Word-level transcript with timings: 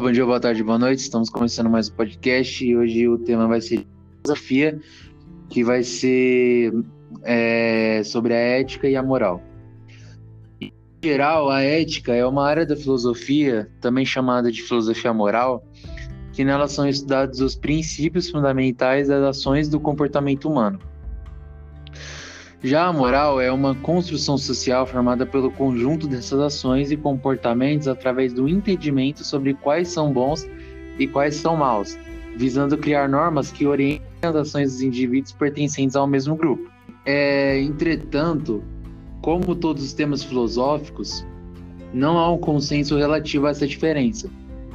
Bom 0.00 0.10
dia, 0.10 0.24
boa 0.24 0.40
tarde, 0.40 0.64
boa 0.64 0.78
noite. 0.78 1.00
Estamos 1.00 1.28
começando 1.28 1.68
mais 1.68 1.90
um 1.90 1.92
podcast 1.92 2.64
e 2.64 2.74
hoje 2.74 3.06
o 3.06 3.18
tema 3.18 3.46
vai 3.46 3.60
ser 3.60 3.86
filosofia, 4.24 4.80
que 5.50 5.62
vai 5.62 5.82
ser 5.82 6.72
é, 7.22 8.00
sobre 8.02 8.32
a 8.32 8.38
ética 8.38 8.88
e 8.88 8.96
a 8.96 9.02
moral. 9.02 9.42
Em 10.58 10.72
geral, 11.04 11.50
a 11.50 11.60
ética 11.60 12.14
é 12.14 12.24
uma 12.24 12.48
área 12.48 12.64
da 12.64 12.74
filosofia, 12.74 13.70
também 13.78 14.06
chamada 14.06 14.50
de 14.50 14.62
filosofia 14.62 15.12
moral, 15.12 15.62
que 16.32 16.46
nela 16.46 16.66
são 16.66 16.88
estudados 16.88 17.42
os 17.42 17.54
princípios 17.54 18.30
fundamentais 18.30 19.08
das 19.08 19.22
ações 19.22 19.68
do 19.68 19.78
comportamento 19.78 20.48
humano. 20.48 20.80
Já 22.62 22.86
a 22.86 22.92
moral 22.92 23.40
é 23.40 23.50
uma 23.50 23.74
construção 23.74 24.36
social 24.36 24.86
formada 24.86 25.24
pelo 25.24 25.50
conjunto 25.50 26.06
dessas 26.06 26.38
ações 26.40 26.90
e 26.90 26.96
comportamentos 26.96 27.88
através 27.88 28.34
do 28.34 28.46
entendimento 28.46 29.24
sobre 29.24 29.54
quais 29.54 29.88
são 29.88 30.12
bons 30.12 30.46
e 30.98 31.06
quais 31.06 31.36
são 31.36 31.56
maus, 31.56 31.98
visando 32.36 32.76
criar 32.76 33.08
normas 33.08 33.50
que 33.50 33.66
orientem 33.66 34.02
as 34.22 34.36
ações 34.36 34.72
dos 34.72 34.82
indivíduos 34.82 35.32
pertencentes 35.32 35.96
ao 35.96 36.06
mesmo 36.06 36.36
grupo. 36.36 36.70
É, 37.06 37.58
entretanto, 37.62 38.62
como 39.22 39.54
todos 39.54 39.82
os 39.82 39.94
temas 39.94 40.22
filosóficos, 40.22 41.26
não 41.94 42.18
há 42.18 42.30
um 42.30 42.36
consenso 42.36 42.94
relativo 42.98 43.46
a 43.46 43.50
essa 43.50 43.66
diferença. 43.66 44.28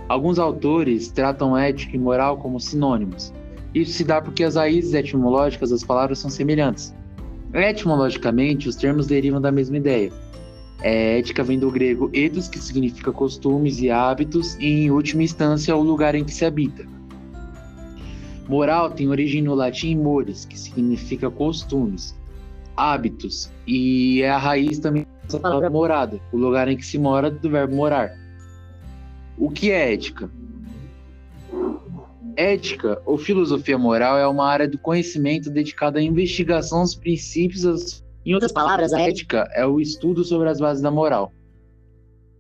Alguns 0.09 0.39
autores 0.39 1.09
tratam 1.11 1.56
ética 1.56 1.95
e 1.95 2.00
moral 2.00 2.38
como 2.38 2.59
sinônimos. 2.59 3.31
Isso 3.75 3.91
se 3.91 4.03
dá 4.03 4.19
porque 4.19 4.44
as 4.44 4.56
raízes 4.56 4.95
etimológicas 4.95 5.69
das 5.69 5.83
palavras 5.83 6.17
são 6.17 6.31
semelhantes. 6.31 6.95
Etimologicamente, 7.56 8.67
os 8.67 8.75
termos 8.75 9.08
derivam 9.08 9.39
da 9.39 9.52
mesma 9.52 9.78
ideia. 9.78 10.11
É, 10.81 11.20
ética 11.20 11.42
vem 11.42 11.58
do 11.58 11.72
grego 11.72 12.09
ethos, 12.14 12.50
que 12.50 12.59
significa 12.59 13.12
costumes 13.12 13.80
e 13.80 13.89
hábitos, 13.89 14.56
e 14.56 14.86
em 14.86 14.92
última 14.92 15.23
instância, 15.23 15.75
o 15.75 15.81
lugar 15.81 16.16
em 16.16 16.23
que 16.25 16.34
se 16.34 16.44
habita. 16.44 16.86
Moral 18.47 18.92
tem 18.92 19.08
origem 19.08 19.42
no 19.42 19.56
latim 19.56 19.95
mores, 19.95 20.45
que 20.45 20.59
significa 20.59 21.31
costumes, 21.31 22.14
hábitos, 22.75 23.50
e 23.66 24.22
é 24.22 24.30
a 24.30 24.38
raiz 24.38 24.78
também 24.78 25.08
da 25.31 25.40
palavra 25.40 25.69
morada, 25.69 26.19
o 26.31 26.38
lugar 26.38 26.67
em 26.67 26.78
que 26.78 26.86
se 26.86 27.00
mora 27.00 27.31
do 27.31 27.50
verbo 27.50 27.75
morar. 27.75 28.12
O 29.38 29.50
que 29.50 29.72
é 29.72 29.94
ética? 29.94 30.30
Ética 32.38 33.02
ou 33.05 33.17
filosofia 33.17 33.78
moral 33.78 34.17
é 34.17 34.28
uma 34.28 34.45
área 34.45 34.67
do 34.67 34.78
conhecimento 34.78 35.50
dedicada 35.50 36.00
à 36.00 36.02
investigação 36.02 36.81
dos 36.81 36.95
princípios. 36.95 38.03
Em 38.25 38.33
outras 38.33 38.52
palavras, 38.52 38.94
a 38.94 39.02
ética 39.02 39.50
é 39.53 39.66
o 39.66 39.80
estudo 39.80 40.23
sobre 40.23 40.50
as 40.50 40.59
bases 40.59 40.81
da 40.81 40.91
moral. 40.91 41.31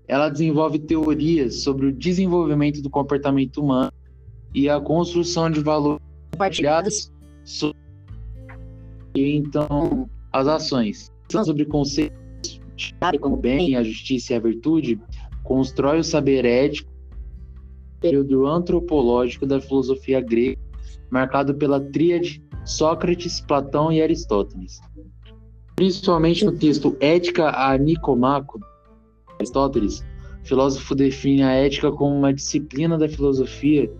Ela 0.07 0.29
desenvolve 0.29 0.79
teorias 0.79 1.63
sobre 1.63 1.87
o 1.87 1.91
desenvolvimento 1.91 2.81
do 2.81 2.89
comportamento 2.89 3.61
humano 3.61 3.91
e 4.53 4.69
a 4.69 4.79
construção 4.79 5.49
de 5.49 5.59
valores 5.61 6.03
compartilhados 6.31 7.11
sobre 7.43 7.75
então 9.15 10.09
as 10.31 10.47
ações. 10.47 11.11
Sobre 11.31 11.65
conceitos 11.65 12.25
como 13.19 13.37
bem, 13.37 13.75
a 13.75 13.83
justiça 13.83 14.33
e 14.33 14.35
a 14.35 14.39
virtude, 14.39 14.99
constrói 15.43 15.99
o 15.99 16.03
saber 16.03 16.45
ético 16.45 16.94
período 18.05 18.45
antropológico 18.45 19.47
da 19.47 19.59
filosofia 19.59 20.21
grega, 20.21 20.61
marcado 21.09 21.55
pela 21.55 21.79
tríade 21.79 22.43
Sócrates, 22.63 23.41
Platão 23.41 23.91
e 23.91 24.01
Aristóteles. 24.01 24.79
Principalmente 25.75 26.45
no 26.45 26.51
texto 26.51 26.95
Ética 26.99 27.49
a 27.49 27.75
Nicomaco, 27.77 28.59
Aristóteles, 29.39 30.05
o 30.43 30.47
filósofo 30.47 30.93
define 30.93 31.41
a 31.41 31.51
ética 31.51 31.91
como 31.91 32.15
uma 32.15 32.33
disciplina 32.33 32.97
da 32.97 33.09
filosofia 33.09 33.91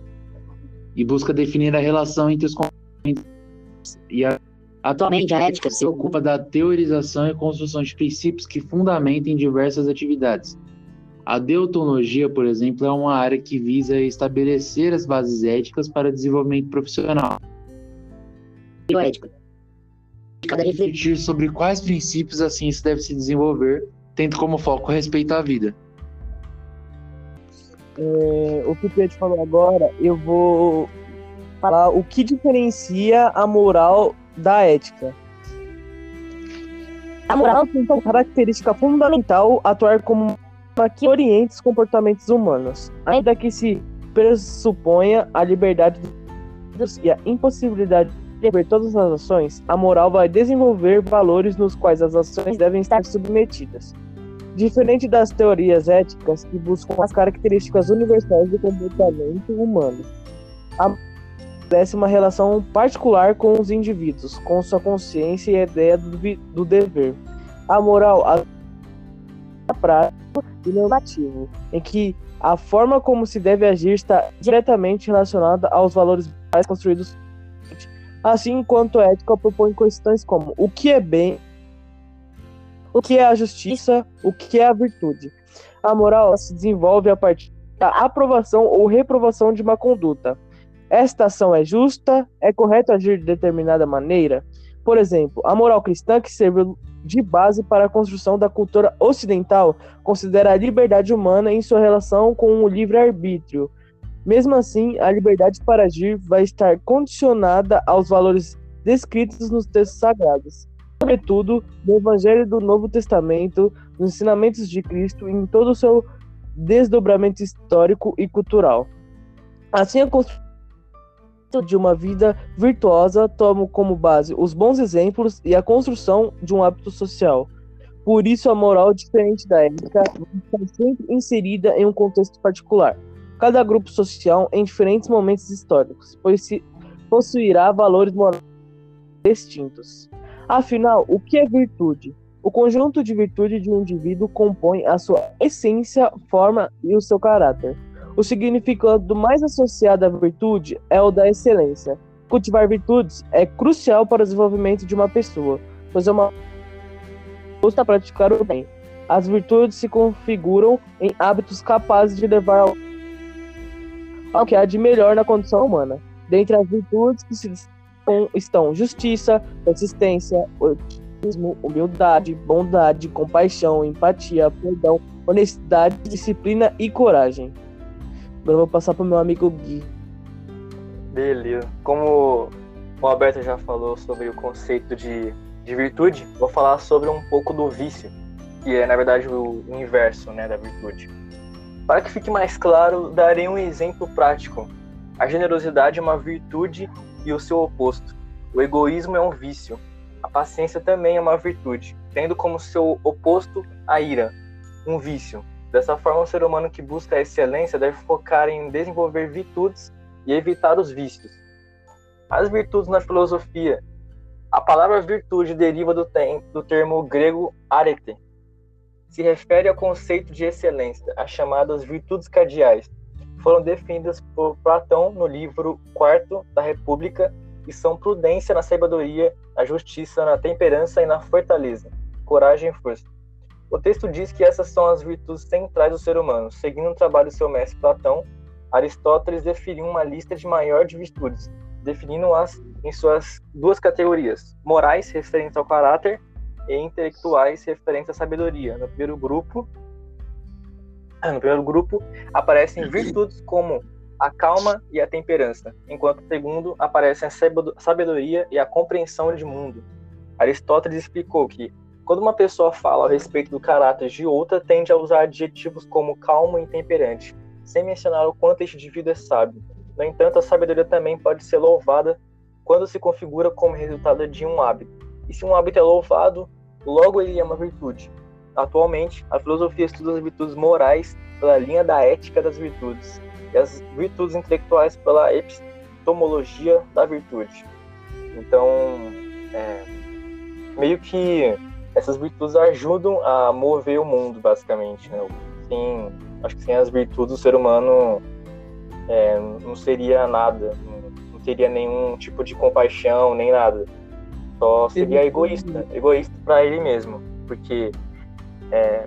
e 0.94 1.04
busca 1.04 1.34
definir 1.34 1.74
a 1.74 1.80
relação 1.80 2.30
entre 2.30 2.46
os 2.46 2.54
comportamentos 2.54 3.24
e 4.08 4.24
a 4.24 4.40
Atualmente, 4.82 5.34
a 5.34 5.40
ética 5.40 5.68
se 5.68 5.84
ocupa 5.84 6.20
da 6.20 6.38
teorização 6.38 7.26
e 7.26 7.34
construção 7.34 7.82
de 7.82 7.92
princípios 7.96 8.46
que 8.46 8.60
fundamentem 8.60 9.34
diversas 9.34 9.88
atividades, 9.88 10.56
a 11.26 11.40
deontologia, 11.40 12.28
por 12.30 12.46
exemplo, 12.46 12.86
é 12.86 12.92
uma 12.92 13.12
área 13.12 13.36
que 13.36 13.58
visa 13.58 13.98
estabelecer 13.98 14.94
as 14.94 15.04
bases 15.04 15.42
éticas 15.42 15.88
para 15.88 16.08
o 16.08 16.12
desenvolvimento 16.12 16.70
profissional. 16.70 17.40
Bioética. 18.86 19.28
Cada 20.46 20.62
refletir 20.62 21.16
sobre 21.16 21.48
quais 21.48 21.80
princípios 21.80 22.40
a 22.40 22.48
ciência 22.48 22.84
deve 22.84 23.00
se 23.00 23.12
desenvolver, 23.12 23.88
tendo 24.14 24.36
como 24.36 24.56
foco 24.56 24.92
respeitar 24.92 25.38
a 25.38 25.42
vida. 25.42 25.74
É, 27.98 28.64
o 28.64 28.76
que 28.76 28.86
o 28.86 28.90
Pedro 28.90 29.16
falou 29.16 29.42
agora, 29.42 29.90
eu 29.98 30.16
vou 30.16 30.88
falar 31.60 31.88
o 31.88 32.04
que 32.04 32.22
diferencia 32.22 33.28
a 33.30 33.44
moral 33.48 34.14
da 34.36 34.60
ética. 34.62 35.12
A 37.28 37.34
moral 37.34 37.66
tem 37.66 37.84
como 37.84 38.00
característica 38.00 38.72
fundamental 38.72 39.60
atuar 39.64 40.00
como 40.02 40.38
que 40.94 41.08
oriente 41.08 41.54
os 41.54 41.60
comportamentos 41.60 42.28
humanos, 42.28 42.92
ainda 43.06 43.34
que 43.34 43.50
se 43.50 43.82
pressuponha 44.12 45.28
a 45.32 45.42
liberdade 45.42 46.00
e 47.02 47.10
a 47.10 47.18
impossibilidade 47.24 48.10
de 48.40 48.50
ver 48.50 48.66
todas 48.66 48.94
as 48.94 49.12
ações, 49.12 49.64
a 49.66 49.76
moral 49.76 50.10
vai 50.10 50.28
desenvolver 50.28 51.00
valores 51.00 51.56
nos 51.56 51.74
quais 51.74 52.02
as 52.02 52.14
ações 52.14 52.58
devem 52.58 52.82
estar 52.82 53.04
submetidas. 53.04 53.94
Diferente 54.54 55.08
das 55.08 55.30
teorias 55.30 55.88
éticas 55.88 56.44
que 56.44 56.58
buscam 56.58 57.02
as 57.02 57.12
características 57.12 57.88
universais 57.88 58.50
do 58.50 58.58
comportamento 58.58 59.52
humano, 59.52 60.04
a 60.78 60.94
estabelece 61.66 61.96
uma 61.96 62.06
relação 62.06 62.62
particular 62.72 63.34
com 63.34 63.60
os 63.60 63.70
indivíduos, 63.70 64.38
com 64.38 64.62
sua 64.62 64.80
consciência 64.80 65.50
e 65.50 65.56
a 65.56 65.62
ideia 65.64 65.98
do, 65.98 66.16
do 66.54 66.64
dever. 66.64 67.14
A 67.68 67.80
moral, 67.80 68.24
a 68.26 69.74
prática, 69.74 70.15
e 70.64 70.70
normativo, 70.70 71.48
em 71.72 71.80
que 71.80 72.16
a 72.40 72.56
forma 72.56 73.00
como 73.00 73.26
se 73.26 73.40
deve 73.40 73.66
agir 73.66 73.92
está 73.92 74.28
diretamente 74.40 75.08
relacionada 75.08 75.68
aos 75.68 75.94
valores 75.94 76.32
construídos. 76.66 77.16
Assim, 78.22 78.58
enquanto 78.58 78.98
a 78.98 79.04
ética 79.04 79.36
propõe 79.36 79.72
questões 79.72 80.24
como 80.24 80.52
o 80.56 80.68
que 80.68 80.90
é 80.90 81.00
bem, 81.00 81.38
o 82.92 83.00
que 83.00 83.18
é 83.18 83.26
a 83.26 83.34
justiça, 83.34 84.06
o 84.22 84.32
que 84.32 84.58
é 84.58 84.66
a 84.66 84.72
virtude. 84.72 85.30
A 85.82 85.94
moral 85.94 86.36
se 86.36 86.54
desenvolve 86.54 87.10
a 87.10 87.16
partir 87.16 87.52
da 87.78 87.88
aprovação 87.90 88.64
ou 88.64 88.86
reprovação 88.86 89.52
de 89.52 89.62
uma 89.62 89.76
conduta. 89.76 90.36
Esta 90.88 91.26
ação 91.26 91.54
é 91.54 91.64
justa? 91.64 92.26
É 92.40 92.52
correto 92.52 92.92
agir 92.92 93.18
de 93.18 93.24
determinada 93.24 93.86
maneira? 93.86 94.44
Por 94.86 94.98
exemplo, 94.98 95.42
a 95.44 95.52
moral 95.52 95.82
cristã 95.82 96.20
que 96.20 96.32
serviu 96.32 96.78
de 97.04 97.20
base 97.20 97.60
para 97.64 97.86
a 97.86 97.88
construção 97.88 98.38
da 98.38 98.48
cultura 98.48 98.94
ocidental 99.00 99.74
considera 100.04 100.52
a 100.52 100.56
liberdade 100.56 101.12
humana 101.12 101.52
em 101.52 101.60
sua 101.60 101.80
relação 101.80 102.32
com 102.36 102.62
o 102.62 102.68
livre-arbítrio. 102.68 103.68
Mesmo 104.24 104.54
assim, 104.54 104.96
a 105.00 105.10
liberdade 105.10 105.58
para 105.64 105.86
agir 105.86 106.16
vai 106.18 106.44
estar 106.44 106.78
condicionada 106.84 107.82
aos 107.84 108.08
valores 108.08 108.56
descritos 108.84 109.50
nos 109.50 109.66
textos 109.66 109.98
sagrados, 109.98 110.68
sobretudo 111.02 111.64
no 111.84 111.96
Evangelho 111.96 112.46
do 112.46 112.60
Novo 112.60 112.88
Testamento, 112.88 113.72
nos 113.98 114.14
ensinamentos 114.14 114.70
de 114.70 114.82
Cristo 114.82 115.28
em 115.28 115.46
todo 115.46 115.72
o 115.72 115.74
seu 115.74 116.04
desdobramento 116.54 117.42
histórico 117.42 118.14
e 118.16 118.28
cultural. 118.28 118.86
Assim, 119.72 120.00
a 120.00 120.06
construção 120.06 120.45
de 121.66 121.76
uma 121.76 121.94
vida 121.94 122.36
virtuosa 122.56 123.28
toma 123.28 123.66
como 123.66 123.96
base 123.96 124.34
os 124.36 124.52
bons 124.52 124.78
exemplos 124.78 125.40
e 125.44 125.54
a 125.54 125.62
construção 125.62 126.32
de 126.42 126.54
um 126.54 126.62
hábito 126.62 126.90
social. 126.90 127.48
Por 128.04 128.26
isso, 128.26 128.48
a 128.50 128.54
moral, 128.54 128.94
diferente 128.94 129.48
da 129.48 129.64
ética, 129.64 130.02
está 130.02 130.58
sempre 130.74 131.06
inserida 131.08 131.76
em 131.76 131.84
um 131.84 131.92
contexto 131.92 132.38
particular. 132.40 132.96
Cada 133.38 133.62
grupo 133.64 133.90
social 133.90 134.48
em 134.52 134.64
diferentes 134.64 135.08
momentos 135.08 135.50
históricos, 135.50 136.18
pois 136.22 136.42
se 136.42 136.62
possuirá 137.10 137.72
valores 137.72 138.14
morais 138.14 138.42
distintos. 139.24 140.08
Afinal, 140.48 141.04
o 141.08 141.18
que 141.18 141.38
é 141.38 141.46
virtude? 141.46 142.14
O 142.42 142.50
conjunto 142.50 143.02
de 143.02 143.12
virtude 143.12 143.58
de 143.58 143.68
um 143.68 143.80
indivíduo 143.80 144.28
compõe 144.28 144.86
a 144.86 144.98
sua 144.98 145.32
essência, 145.40 146.12
forma 146.28 146.70
e 146.84 146.96
o 146.96 147.00
seu 147.00 147.18
caráter. 147.18 147.76
O 148.16 148.22
significado 148.22 149.14
mais 149.14 149.42
associado 149.42 150.06
à 150.06 150.08
virtude 150.08 150.80
é 150.88 150.98
o 151.02 151.10
da 151.10 151.28
excelência. 151.28 151.98
Cultivar 152.30 152.66
virtudes 152.66 153.22
é 153.30 153.44
crucial 153.44 154.06
para 154.06 154.22
o 154.22 154.24
desenvolvimento 154.24 154.86
de 154.86 154.94
uma 154.94 155.06
pessoa, 155.06 155.60
pois 155.92 156.08
é 156.08 156.12
uma 156.12 156.32
a 157.76 157.84
praticar 157.84 158.32
o 158.32 158.44
bem. 158.44 158.64
As 159.08 159.26
virtudes 159.26 159.76
se 159.76 159.88
configuram 159.88 160.78
em 161.00 161.10
hábitos 161.18 161.60
capazes 161.60 162.16
de 162.16 162.26
levar 162.26 162.60
ao, 162.60 162.76
ao 164.32 164.46
que 164.46 164.54
há 164.54 164.64
de 164.64 164.78
melhor 164.78 165.16
na 165.16 165.24
condição 165.24 165.66
humana. 165.66 165.98
Dentre 166.28 166.54
as 166.54 166.66
virtudes 166.68 167.24
que 167.24 167.34
se 167.34 167.52
estão 168.34 168.72
justiça, 168.72 169.42
persistência, 169.64 170.48
otimismo, 170.60 171.56
humildade, 171.62 172.34
bondade, 172.34 173.08
compaixão, 173.08 173.84
empatia, 173.84 174.50
perdão, 174.50 175.00
honestidade, 175.26 175.98
disciplina 176.08 176.72
e 176.78 176.88
coragem. 176.88 177.52
Agora 178.46 178.54
eu 178.54 178.58
vou 178.58 178.68
passar 178.68 178.94
pro 178.94 179.04
meu 179.04 179.18
amigo 179.18 179.50
Gui. 179.50 179.82
Beleza. 181.12 181.68
Como 181.82 182.48
o 183.02 183.06
Alberto 183.08 183.42
já 183.42 183.58
falou 183.58 183.96
sobre 183.96 184.28
o 184.28 184.32
conceito 184.32 184.94
de, 184.94 185.34
de 185.64 185.74
virtude, 185.74 186.24
vou 186.38 186.48
falar 186.48 186.78
sobre 186.78 187.08
um 187.08 187.20
pouco 187.28 187.52
do 187.52 187.68
vício, 187.68 188.08
que 188.62 188.70
é, 188.76 188.86
na 188.86 188.94
verdade, 188.94 189.26
o 189.26 189.64
inverso 189.68 190.30
né, 190.30 190.46
da 190.46 190.56
virtude. 190.56 191.10
Para 191.88 192.00
que 192.00 192.08
fique 192.08 192.30
mais 192.30 192.56
claro, 192.56 193.10
darei 193.10 193.48
um 193.48 193.58
exemplo 193.58 194.06
prático. 194.14 194.70
A 195.18 195.26
generosidade 195.26 195.98
é 195.98 196.02
uma 196.02 196.16
virtude 196.16 196.88
e 197.24 197.32
o 197.32 197.40
seu 197.40 197.58
oposto. 197.58 198.14
O 198.54 198.62
egoísmo 198.62 199.16
é 199.16 199.20
um 199.20 199.30
vício. 199.30 199.76
A 200.22 200.28
paciência 200.28 200.78
também 200.80 201.16
é 201.16 201.20
uma 201.20 201.36
virtude, 201.36 201.96
tendo 202.14 202.36
como 202.36 202.60
seu 202.60 203.00
oposto 203.02 203.66
a 203.88 204.00
ira, 204.00 204.32
um 204.86 205.00
vício. 205.00 205.44
Dessa 205.76 205.94
forma, 205.98 206.22
o 206.22 206.26
ser 206.26 206.42
humano 206.42 206.70
que 206.70 206.80
busca 206.80 207.16
a 207.16 207.20
excelência 207.20 207.78
deve 207.78 207.98
focar 207.98 208.48
em 208.48 208.70
desenvolver 208.70 209.28
virtudes 209.28 209.92
e 210.24 210.32
evitar 210.32 210.78
os 210.78 210.90
vícios. 210.90 211.30
As 212.30 212.48
virtudes 212.48 212.88
na 212.88 212.98
filosofia. 212.98 213.84
A 214.50 214.58
palavra 214.58 215.02
virtude 215.02 215.52
deriva 215.52 215.92
do, 215.92 216.08
do 216.50 216.62
termo 216.62 217.02
grego 217.02 217.54
arete. 217.68 218.16
Se 219.10 219.20
refere 219.20 219.68
ao 219.68 219.74
conceito 219.74 220.32
de 220.32 220.46
excelência, 220.46 221.12
as 221.14 221.30
chamadas 221.30 221.84
virtudes 221.84 222.26
cardeais. 222.26 222.90
Foram 223.42 223.60
definidas 223.60 224.22
por 224.34 224.56
Platão 224.64 225.12
no 225.12 225.26
livro 225.26 225.78
quarto 225.92 226.42
da 226.54 226.62
República 226.62 227.34
e 227.68 227.72
são 227.74 227.98
prudência 227.98 228.54
na 228.54 228.62
sabedoria, 228.62 229.30
na 229.54 229.66
justiça, 229.66 230.24
na 230.24 230.38
temperança 230.38 231.02
e 231.02 231.06
na 231.06 231.20
fortaleza, 231.20 231.90
coragem 232.24 232.70
e 232.70 232.72
força. 232.72 233.15
O 233.70 233.78
texto 233.78 234.08
diz 234.08 234.32
que 234.32 234.44
essas 234.44 234.68
são 234.68 234.86
as 234.86 235.02
virtudes 235.02 235.42
centrais 235.42 235.90
do 235.90 235.98
ser 235.98 236.16
humano. 236.16 236.50
Seguindo 236.50 236.90
o 236.90 236.94
trabalho 236.94 237.28
do 237.28 237.34
seu 237.34 237.48
mestre 237.48 237.78
Platão, 237.80 238.24
Aristóteles 238.72 239.42
definiu 239.42 239.86
uma 239.86 240.04
lista 240.04 240.36
de 240.36 240.46
maior 240.46 240.84
de 240.84 240.96
virtudes, 240.96 241.50
definindo-as 241.82 242.62
em 242.84 242.92
suas 242.92 243.40
duas 243.54 243.80
categorias: 243.80 244.56
morais, 244.64 245.10
referentes 245.10 245.56
ao 245.56 245.64
caráter, 245.64 246.20
e 246.68 246.76
intelectuais, 246.76 247.64
referentes 247.64 248.10
à 248.10 248.12
sabedoria. 248.12 248.76
No 248.78 248.88
primeiro 248.88 249.16
grupo, 249.16 249.68
no 251.24 251.40
primeiro 251.40 251.62
grupo 251.62 252.02
aparecem 252.32 252.88
virtudes 252.88 253.40
como 253.42 253.84
a 254.18 254.30
calma 254.30 254.82
e 254.90 255.00
a 255.00 255.06
temperança, 255.06 255.74
enquanto 255.88 256.22
no 256.22 256.28
segundo 256.28 256.74
aparecem 256.78 257.28
a 257.28 257.30
sabedoria 257.78 258.46
e 258.50 258.58
a 258.58 258.66
compreensão 258.66 259.34
de 259.34 259.44
mundo. 259.44 259.84
Aristóteles 260.38 260.98
explicou 260.98 261.46
que 261.48 261.72
quando 262.06 262.20
uma 262.20 262.32
pessoa 262.32 262.72
fala 262.72 263.06
a 263.06 263.10
respeito 263.10 263.50
do 263.50 263.58
caráter 263.58 264.08
de 264.08 264.24
outra, 264.24 264.60
tende 264.60 264.92
a 264.92 264.96
usar 264.96 265.22
adjetivos 265.22 265.84
como 265.84 266.16
calmo 266.16 266.56
e 266.56 266.66
temperante, 266.66 267.36
sem 267.64 267.82
mencionar 267.82 268.28
o 268.28 268.34
quanto 268.34 268.62
este 268.62 268.76
indivíduo 268.76 269.10
é 269.10 269.14
sábio. 269.16 269.60
No 269.98 270.04
entanto, 270.04 270.38
a 270.38 270.42
sabedoria 270.42 270.84
também 270.84 271.18
pode 271.18 271.42
ser 271.42 271.58
louvada 271.58 272.20
quando 272.64 272.86
se 272.86 273.00
configura 273.00 273.50
como 273.50 273.74
resultado 273.74 274.26
de 274.28 274.46
um 274.46 274.62
hábito. 274.62 275.04
E 275.28 275.34
se 275.34 275.44
um 275.44 275.52
hábito 275.52 275.80
é 275.80 275.82
louvado, 275.82 276.48
logo 276.84 277.20
ele 277.20 277.40
é 277.40 277.42
uma 277.42 277.56
virtude. 277.56 278.08
Atualmente, 278.54 279.26
a 279.28 279.40
filosofia 279.40 279.86
estuda 279.86 280.12
as 280.14 280.22
virtudes 280.22 280.54
morais 280.54 281.16
pela 281.40 281.58
linha 281.58 281.82
da 281.82 282.04
ética 282.04 282.40
das 282.40 282.56
virtudes 282.56 283.20
e 283.52 283.58
as 283.58 283.80
virtudes 283.96 284.36
intelectuais 284.36 284.96
pela 284.96 285.34
epistemologia 285.34 286.80
da 286.94 287.04
virtude. 287.04 287.64
Então, 288.38 288.68
é, 289.52 289.84
meio 290.78 290.98
que 291.00 291.56
essas 291.96 292.16
virtudes 292.18 292.54
ajudam 292.54 293.24
a 293.24 293.50
mover 293.52 293.98
o 293.98 294.04
mundo, 294.04 294.38
basicamente. 294.38 295.10
Né? 295.10 295.26
Sim, 295.66 296.12
acho 296.44 296.54
que 296.54 296.62
sem 296.62 296.76
as 296.76 296.90
virtudes 296.90 297.34
o 297.34 297.38
ser 297.38 297.54
humano 297.54 298.22
é, 299.08 299.40
não 299.40 299.74
seria 299.74 300.26
nada, 300.26 300.76
não 301.32 301.40
teria 301.40 301.70
nenhum 301.70 302.16
tipo 302.18 302.44
de 302.44 302.54
compaixão, 302.54 303.34
nem 303.34 303.50
nada. 303.50 303.86
Só 304.58 304.90
seria 304.90 305.24
egoísta, 305.24 305.86
egoísta 305.92 306.34
para 306.44 306.64
ele 306.64 306.80
mesmo, 306.80 307.20
porque 307.46 307.92
é, 308.70 309.06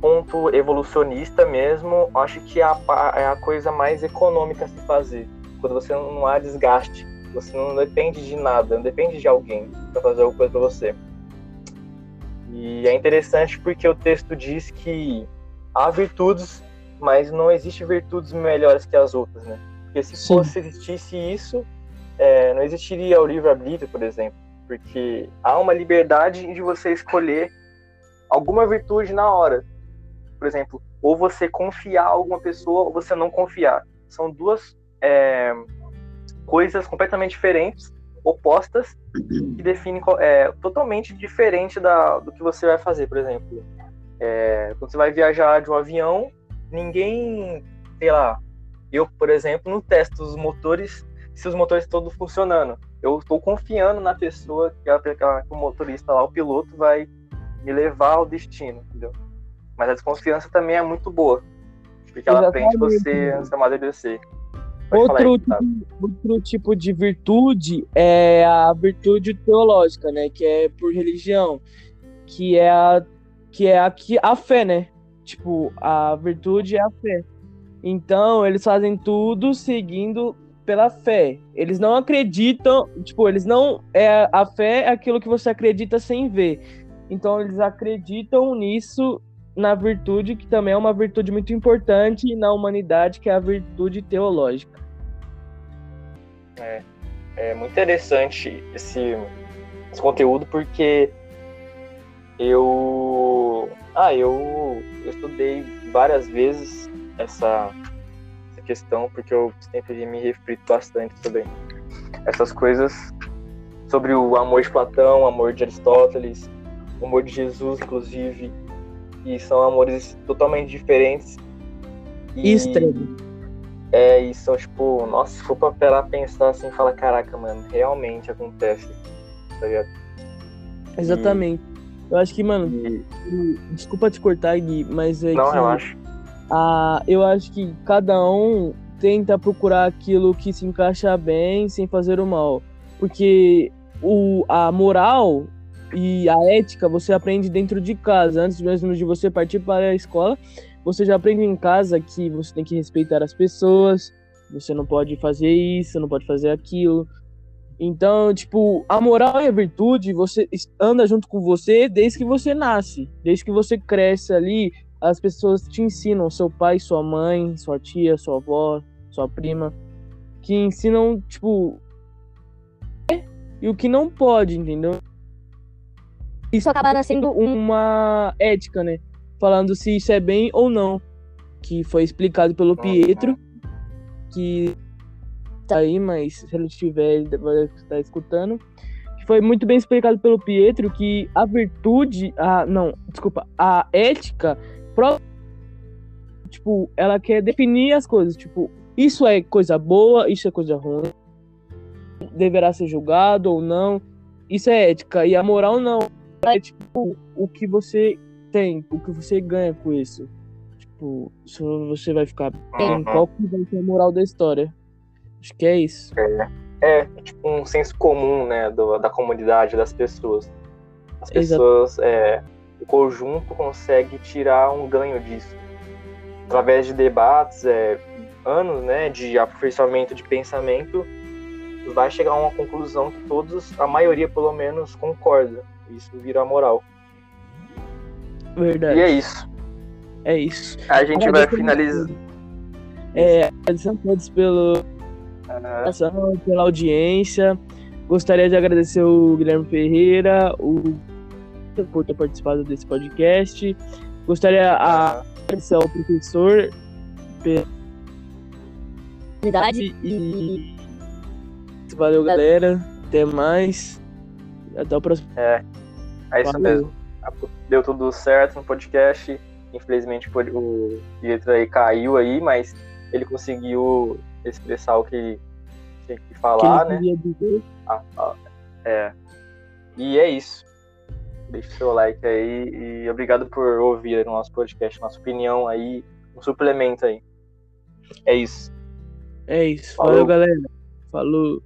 ponto 0.00 0.54
evolucionista 0.54 1.46
mesmo, 1.46 2.10
acho 2.14 2.40
que 2.40 2.60
é 2.60 2.64
a, 2.64 2.78
é 3.16 3.26
a 3.26 3.36
coisa 3.36 3.72
mais 3.72 4.02
econômica 4.02 4.66
a 4.66 4.68
se 4.68 4.80
fazer. 4.86 5.26
Quando 5.60 5.74
você 5.74 5.94
não 5.94 6.26
há 6.26 6.38
desgaste, 6.38 7.06
você 7.32 7.56
não 7.56 7.74
depende 7.74 8.26
de 8.26 8.36
nada, 8.36 8.76
não 8.76 8.82
depende 8.82 9.18
de 9.18 9.28
alguém 9.28 9.70
para 9.92 10.02
fazer 10.02 10.22
alguma 10.22 10.36
coisa 10.36 10.52
para 10.52 10.60
você. 10.60 10.94
E 12.52 12.86
é 12.86 12.94
interessante 12.94 13.58
porque 13.58 13.86
o 13.86 13.94
texto 13.94 14.34
diz 14.34 14.70
que 14.70 15.28
há 15.74 15.90
virtudes, 15.90 16.62
mas 16.98 17.30
não 17.30 17.50
existe 17.50 17.84
virtudes 17.84 18.32
melhores 18.32 18.84
que 18.84 18.96
as 18.96 19.14
outras, 19.14 19.44
né? 19.46 19.58
Porque 19.84 20.02
se 20.02 20.16
Sim. 20.16 20.34
fosse 20.34 20.58
existisse 20.58 21.16
isso, 21.16 21.66
é, 22.18 22.54
não 22.54 22.62
existiria 22.62 23.20
o 23.20 23.26
livre-arbítrio, 23.26 23.88
por 23.88 24.02
exemplo, 24.02 24.38
porque 24.66 25.28
há 25.42 25.58
uma 25.58 25.72
liberdade 25.72 26.52
de 26.52 26.60
você 26.60 26.92
escolher 26.92 27.50
alguma 28.28 28.66
virtude 28.66 29.12
na 29.12 29.32
hora. 29.32 29.64
Por 30.38 30.46
exemplo, 30.46 30.82
ou 31.02 31.16
você 31.16 31.48
confiar 31.48 32.04
em 32.04 32.12
alguma 32.12 32.40
pessoa 32.40 32.82
ou 32.82 32.92
você 32.92 33.14
não 33.14 33.30
confiar. 33.30 33.84
São 34.08 34.30
duas 34.30 34.76
é, 35.00 35.52
coisas 36.46 36.86
completamente 36.86 37.30
diferentes 37.30 37.92
opostas 38.24 38.96
que 39.12 39.62
definem 39.62 40.02
é, 40.18 40.52
totalmente 40.60 41.14
diferente 41.14 41.80
da, 41.80 42.18
do 42.18 42.32
que 42.32 42.42
você 42.42 42.66
vai 42.66 42.78
fazer, 42.78 43.06
por 43.06 43.18
exemplo. 43.18 43.64
É, 44.18 44.74
quando 44.78 44.90
você 44.90 44.96
vai 44.96 45.10
viajar 45.10 45.60
de 45.60 45.70
um 45.70 45.74
avião, 45.74 46.30
ninguém, 46.70 47.64
sei 47.98 48.12
lá, 48.12 48.38
eu, 48.92 49.08
por 49.18 49.30
exemplo, 49.30 49.72
não 49.72 49.80
testo 49.80 50.22
os 50.22 50.36
motores 50.36 51.06
se 51.34 51.48
os 51.48 51.54
motores 51.54 51.84
estão 51.84 52.02
todos 52.02 52.16
funcionando. 52.16 52.78
Eu 53.02 53.18
estou 53.18 53.40
confiando 53.40 54.00
na 54.00 54.14
pessoa 54.14 54.74
que, 54.82 54.90
ela, 54.90 55.00
que 55.00 55.24
o 55.48 55.56
motorista 55.56 56.12
lá, 56.12 56.22
o 56.22 56.30
piloto, 56.30 56.76
vai 56.76 57.08
me 57.62 57.72
levar 57.72 58.14
ao 58.14 58.26
destino, 58.26 58.84
entendeu? 58.88 59.12
Mas 59.76 59.88
a 59.88 59.94
desconfiança 59.94 60.50
também 60.50 60.76
é 60.76 60.82
muito 60.82 61.10
boa, 61.10 61.42
porque 62.12 62.28
ela 62.28 62.40
Exatamente. 62.40 62.76
prende 62.76 62.76
você 62.76 63.32
antes 63.32 63.48
da 63.48 63.56
amadurecer. 63.56 64.20
Outro, 64.92 65.38
tipo, 65.38 65.86
outro 66.02 66.40
tipo 66.40 66.74
de 66.74 66.92
virtude 66.92 67.86
é 67.94 68.44
a 68.44 68.72
virtude 68.72 69.34
teológica, 69.34 70.10
né? 70.10 70.28
Que 70.28 70.44
é 70.44 70.68
por 70.68 70.92
religião, 70.92 71.60
que 72.26 72.56
é 72.56 72.70
a 72.70 73.04
que 73.52 73.66
é 73.66 73.78
a, 73.78 73.92
a 74.22 74.36
fé, 74.36 74.64
né? 74.64 74.88
Tipo, 75.24 75.72
a 75.76 76.16
virtude 76.16 76.76
é 76.76 76.80
a 76.80 76.90
fé. 76.90 77.24
Então, 77.82 78.46
eles 78.46 78.62
fazem 78.62 78.96
tudo 78.96 79.54
seguindo 79.54 80.36
pela 80.64 80.90
fé. 80.90 81.38
Eles 81.54 81.78
não 81.78 81.96
acreditam, 81.96 82.88
tipo, 83.02 83.28
eles 83.28 83.44
não 83.44 83.82
é 83.92 84.28
a 84.30 84.46
fé 84.46 84.84
é 84.84 84.88
aquilo 84.88 85.20
que 85.20 85.28
você 85.28 85.50
acredita 85.50 85.98
sem 85.98 86.28
ver. 86.28 86.86
Então, 87.08 87.40
eles 87.40 87.58
acreditam 87.58 88.54
nisso 88.54 89.20
na 89.56 89.74
virtude 89.74 90.36
que 90.36 90.46
também 90.46 90.72
é 90.72 90.76
uma 90.76 90.92
virtude 90.92 91.32
muito 91.32 91.52
importante 91.52 92.34
na 92.36 92.52
humanidade, 92.52 93.20
que 93.20 93.28
é 93.28 93.34
a 93.34 93.38
virtude 93.38 94.02
teológica. 94.02 94.78
É, 96.58 96.82
é 97.36 97.54
muito 97.54 97.72
interessante 97.72 98.62
esse, 98.74 99.16
esse 99.92 100.00
conteúdo 100.00 100.46
porque 100.46 101.10
eu 102.38 103.70
ah 103.94 104.14
eu, 104.14 104.82
eu 105.04 105.10
estudei 105.10 105.62
várias 105.90 106.28
vezes 106.28 106.90
essa, 107.18 107.70
essa 108.52 108.62
questão 108.62 109.10
porque 109.14 109.32
eu 109.32 109.52
sempre 109.72 110.06
me 110.06 110.20
reflito 110.20 110.62
bastante 110.66 111.14
sobre 111.22 111.44
essas 112.26 112.52
coisas 112.52 113.12
sobre 113.90 114.14
o 114.14 114.36
amor 114.36 114.62
de 114.62 114.70
Platão, 114.70 115.22
o 115.22 115.26
amor 115.26 115.52
de 115.52 115.64
Aristóteles, 115.64 116.48
o 117.00 117.06
amor 117.06 117.24
de 117.24 117.32
Jesus, 117.32 117.80
inclusive, 117.80 118.52
e 119.24 119.38
são 119.38 119.62
amores 119.62 120.16
totalmente 120.26 120.70
diferentes. 120.70 121.36
E, 122.36 122.52
Extremo. 122.52 123.16
É, 123.92 124.20
e 124.22 124.32
são 124.34 124.56
tipo, 124.56 125.06
nossa, 125.06 125.34
se 125.34 125.42
for 125.42 125.56
pra 125.56 125.72
parar 125.72 126.04
pensar 126.04 126.50
assim, 126.50 126.70
fala, 126.70 126.92
caraca, 126.92 127.36
mano, 127.36 127.64
realmente 127.70 128.30
acontece, 128.30 128.88
tá 129.58 129.66
ligado? 129.66 129.88
Exatamente. 130.96 131.62
E... 131.62 132.12
Eu 132.12 132.18
acho 132.18 132.34
que, 132.34 132.42
mano, 132.42 132.68
e... 133.26 133.58
desculpa 133.72 134.10
te 134.10 134.20
cortar, 134.20 134.58
Gui, 134.58 134.84
mas 134.84 135.24
é 135.24 135.32
Não, 135.32 135.46
que. 135.46 135.54
relaxa. 135.54 135.96
A, 136.50 137.02
eu 137.06 137.24
acho 137.24 137.52
que 137.52 137.72
cada 137.84 138.20
um 138.24 138.72
tenta 139.00 139.38
procurar 139.38 139.86
aquilo 139.86 140.34
que 140.34 140.52
se 140.52 140.66
encaixa 140.66 141.16
bem 141.16 141.68
sem 141.68 141.86
fazer 141.86 142.20
o 142.20 142.26
mal. 142.26 142.62
Porque 142.98 143.72
o, 144.02 144.44
a 144.48 144.70
moral 144.70 145.46
e 145.94 146.28
a 146.28 146.36
ética 146.52 146.88
você 146.88 147.12
aprende 147.12 147.48
dentro 147.48 147.80
de 147.80 147.94
casa, 147.94 148.42
antes 148.42 148.60
mesmo 148.60 148.94
de 148.94 149.04
você 149.04 149.30
partir 149.30 149.60
para 149.60 149.90
a 149.90 149.94
escola 149.94 150.38
você 150.84 151.04
já 151.04 151.16
aprende 151.16 151.42
em 151.42 151.56
casa 151.56 152.00
que 152.00 152.30
você 152.30 152.54
tem 152.54 152.64
que 152.64 152.74
respeitar 152.74 153.22
as 153.22 153.34
pessoas, 153.34 154.12
você 154.50 154.72
não 154.74 154.86
pode 154.86 155.16
fazer 155.16 155.50
isso, 155.50 156.00
não 156.00 156.08
pode 156.08 156.26
fazer 156.26 156.50
aquilo. 156.50 157.06
Então, 157.78 158.32
tipo, 158.34 158.84
a 158.88 159.00
moral 159.00 159.40
e 159.40 159.46
a 159.46 159.50
virtude, 159.50 160.12
você 160.12 160.48
anda 160.78 161.06
junto 161.06 161.28
com 161.28 161.40
você 161.40 161.88
desde 161.88 162.18
que 162.18 162.24
você 162.24 162.54
nasce, 162.54 163.08
desde 163.22 163.44
que 163.44 163.52
você 163.52 163.78
cresce 163.78 164.32
ali 164.32 164.72
as 165.00 165.18
pessoas 165.18 165.62
te 165.62 165.80
ensinam, 165.80 166.28
seu 166.28 166.50
pai, 166.50 166.78
sua 166.78 167.02
mãe, 167.02 167.56
sua 167.56 167.78
tia, 167.78 168.18
sua 168.18 168.36
avó, 168.36 168.82
sua 169.10 169.26
prima, 169.26 169.72
que 170.42 170.54
ensinam, 170.54 171.22
tipo, 171.26 171.78
e 173.62 173.68
o 173.68 173.74
que 173.74 173.88
não 173.88 174.10
pode, 174.10 174.58
entendeu? 174.58 175.00
Isso 176.52 176.68
acaba 176.68 177.02
sendo 177.02 177.30
uma 177.30 178.34
ética, 178.38 178.82
né? 178.82 178.98
Falando 179.38 179.74
se 179.74 179.96
isso 179.96 180.12
é 180.12 180.20
bem 180.20 180.50
ou 180.52 180.68
não. 180.68 181.00
Que 181.62 181.84
foi 181.84 182.02
explicado 182.02 182.54
pelo 182.54 182.76
Pietro, 182.76 183.38
que 184.32 184.74
tá 185.68 185.78
aí, 185.78 185.98
mas 186.00 186.38
se 186.38 186.56
ele 186.56 186.66
estiver, 186.66 187.16
ele 187.16 187.36
vai 187.36 187.64
estar 187.64 188.00
escutando. 188.00 188.58
Que 189.18 189.26
foi 189.26 189.40
muito 189.40 189.66
bem 189.66 189.76
explicado 189.76 190.18
pelo 190.18 190.38
Pietro 190.38 190.90
que 190.90 191.30
a 191.34 191.44
virtude, 191.44 192.34
a 192.36 192.66
não, 192.66 192.94
desculpa, 193.08 193.46
a 193.56 193.86
ética 193.92 194.58
tipo, 196.48 196.90
ela 196.96 197.18
quer 197.18 197.40
definir 197.40 197.92
as 197.92 198.06
coisas, 198.06 198.36
tipo, 198.36 198.70
isso 198.96 199.26
é 199.26 199.40
coisa 199.40 199.78
boa, 199.78 200.28
isso 200.28 200.46
é 200.46 200.50
coisa 200.50 200.76
ruim, 200.76 201.12
deverá 202.32 202.72
ser 202.72 202.86
julgado 202.86 203.50
ou 203.50 203.62
não. 203.62 204.02
Isso 204.48 204.68
é 204.68 204.90
ética. 204.90 205.24
E 205.24 205.36
a 205.36 205.42
moral 205.44 205.78
não. 205.78 206.00
É 206.42 206.58
tipo 206.58 207.16
o 207.36 207.46
que 207.46 207.66
você 207.66 208.18
tem, 208.50 208.84
o 208.90 208.98
que 208.98 209.10
você 209.10 209.40
ganha 209.40 209.74
com 209.74 209.92
isso. 209.92 210.28
Tipo, 210.78 211.32
se 211.46 211.62
você 211.62 212.12
vai 212.12 212.26
ficar 212.26 212.50
bem, 212.76 212.90
uhum. 212.90 213.04
qual 213.04 213.26
que 213.26 213.46
vai 213.46 213.64
ser 213.64 213.78
a 213.78 213.82
moral 213.82 214.12
da 214.12 214.22
história. 214.22 214.74
Acho 215.40 215.54
que 215.54 215.66
é 215.66 215.76
isso. 215.76 216.12
É, 216.18 216.50
é 216.82 217.04
tipo 217.22 217.48
um 217.48 217.64
senso 217.64 217.96
comum, 217.96 218.46
né, 218.46 218.70
do, 218.70 218.98
da 218.98 219.08
comunidade, 219.08 219.76
das 219.76 219.92
pessoas. 219.92 220.50
As 221.20 221.30
pessoas, 221.30 221.98
é, 221.98 222.42
o 222.80 222.86
conjunto 222.86 223.54
consegue 223.54 224.18
tirar 224.18 224.72
um 224.72 224.88
ganho 224.88 225.20
disso. 225.20 225.54
Através 226.46 226.86
de 226.86 226.94
debates, 226.94 227.64
é, 227.64 227.98
anos 228.44 228.82
né, 228.82 229.08
de 229.08 229.38
aperfeiçoamento 229.38 230.14
de 230.14 230.22
pensamento, 230.22 231.06
vai 231.94 232.10
chegar 232.10 232.32
a 232.32 232.36
uma 232.36 232.50
conclusão 232.50 233.10
que 233.10 233.20
todos, 233.24 233.78
a 233.78 233.86
maioria 233.86 234.28
pelo 234.28 234.52
menos, 234.52 234.94
concorda. 234.94 235.62
Isso 235.96 236.10
vira 236.14 236.44
moral. 236.44 236.82
Verdade. 238.56 238.98
E 238.98 239.02
é 239.02 239.10
isso. 239.10 239.48
É 240.24 240.38
isso. 240.38 240.78
A 240.88 241.04
gente 241.04 241.30
vai 241.30 241.46
finalizar. 241.46 242.08
É, 243.14 243.44
agradecer 243.44 243.88
a 243.88 243.94
todos 243.94 244.28
pelo, 244.28 244.74
uhum. 244.78 246.38
pela 246.44 246.62
audiência. 246.62 247.58
Gostaria 248.08 248.48
de 248.48 248.56
agradecer 248.56 249.02
o 249.02 249.36
Guilherme 249.36 249.64
Ferreira, 249.66 250.54
o 250.58 250.94
por 251.92 252.04
ter 252.04 252.14
participado 252.14 252.64
desse 252.64 252.84
podcast. 252.86 253.76
Gostaria 254.26 254.62
de 254.62 254.66
agradecer 254.66 255.74
ao 255.74 255.88
professor 255.88 256.70
pela 257.42 257.64
oportunidade 259.38 259.94
e 260.02 260.76
valeu 261.96 262.24
galera, 262.24 262.80
até 263.06 263.24
mais. 263.24 264.00
Até 264.76 264.96
o 264.96 265.00
próximo. 265.00 265.28
É, 265.36 265.62
é 266.32 266.42
isso 266.42 266.58
mesmo. 266.58 266.92
Deu 267.68 267.82
tudo 267.82 268.10
certo 268.12 268.56
no 268.56 268.64
podcast. 268.64 269.40
Infelizmente 269.72 270.28
o 270.34 271.00
Pietro 271.20 271.52
aí 271.52 271.66
caiu 271.66 272.16
aí, 272.16 272.40
mas 272.40 272.74
ele 273.12 273.24
conseguiu 273.24 274.18
expressar 274.44 274.96
o 274.96 275.04
que 275.04 275.38
tinha 276.06 276.18
que 276.18 276.34
falar, 276.34 276.86
que 276.86 276.92
né? 276.94 277.62
Ah, 277.86 278.02
ah, 278.16 278.34
é. 278.84 279.12
E 279.96 280.18
é 280.18 280.28
isso. 280.28 280.64
Deixe 281.50 281.68
seu 281.70 281.92
like 281.92 282.24
aí 282.24 282.68
e 283.04 283.10
obrigado 283.10 283.46
por 283.46 283.80
ouvir 283.80 284.26
o 284.26 284.30
nosso 284.30 284.52
podcast, 284.52 285.00
nossa 285.00 285.18
opinião 285.18 285.66
aí, 285.66 286.04
um 286.36 286.42
suplemento 286.42 287.06
aí. 287.06 287.22
É 288.24 288.34
isso. 288.34 288.72
É 289.46 289.64
isso. 289.64 289.96
Falou, 289.96 290.12
Falou 290.12 290.26
galera. 290.26 290.60
Falou. 291.10 291.62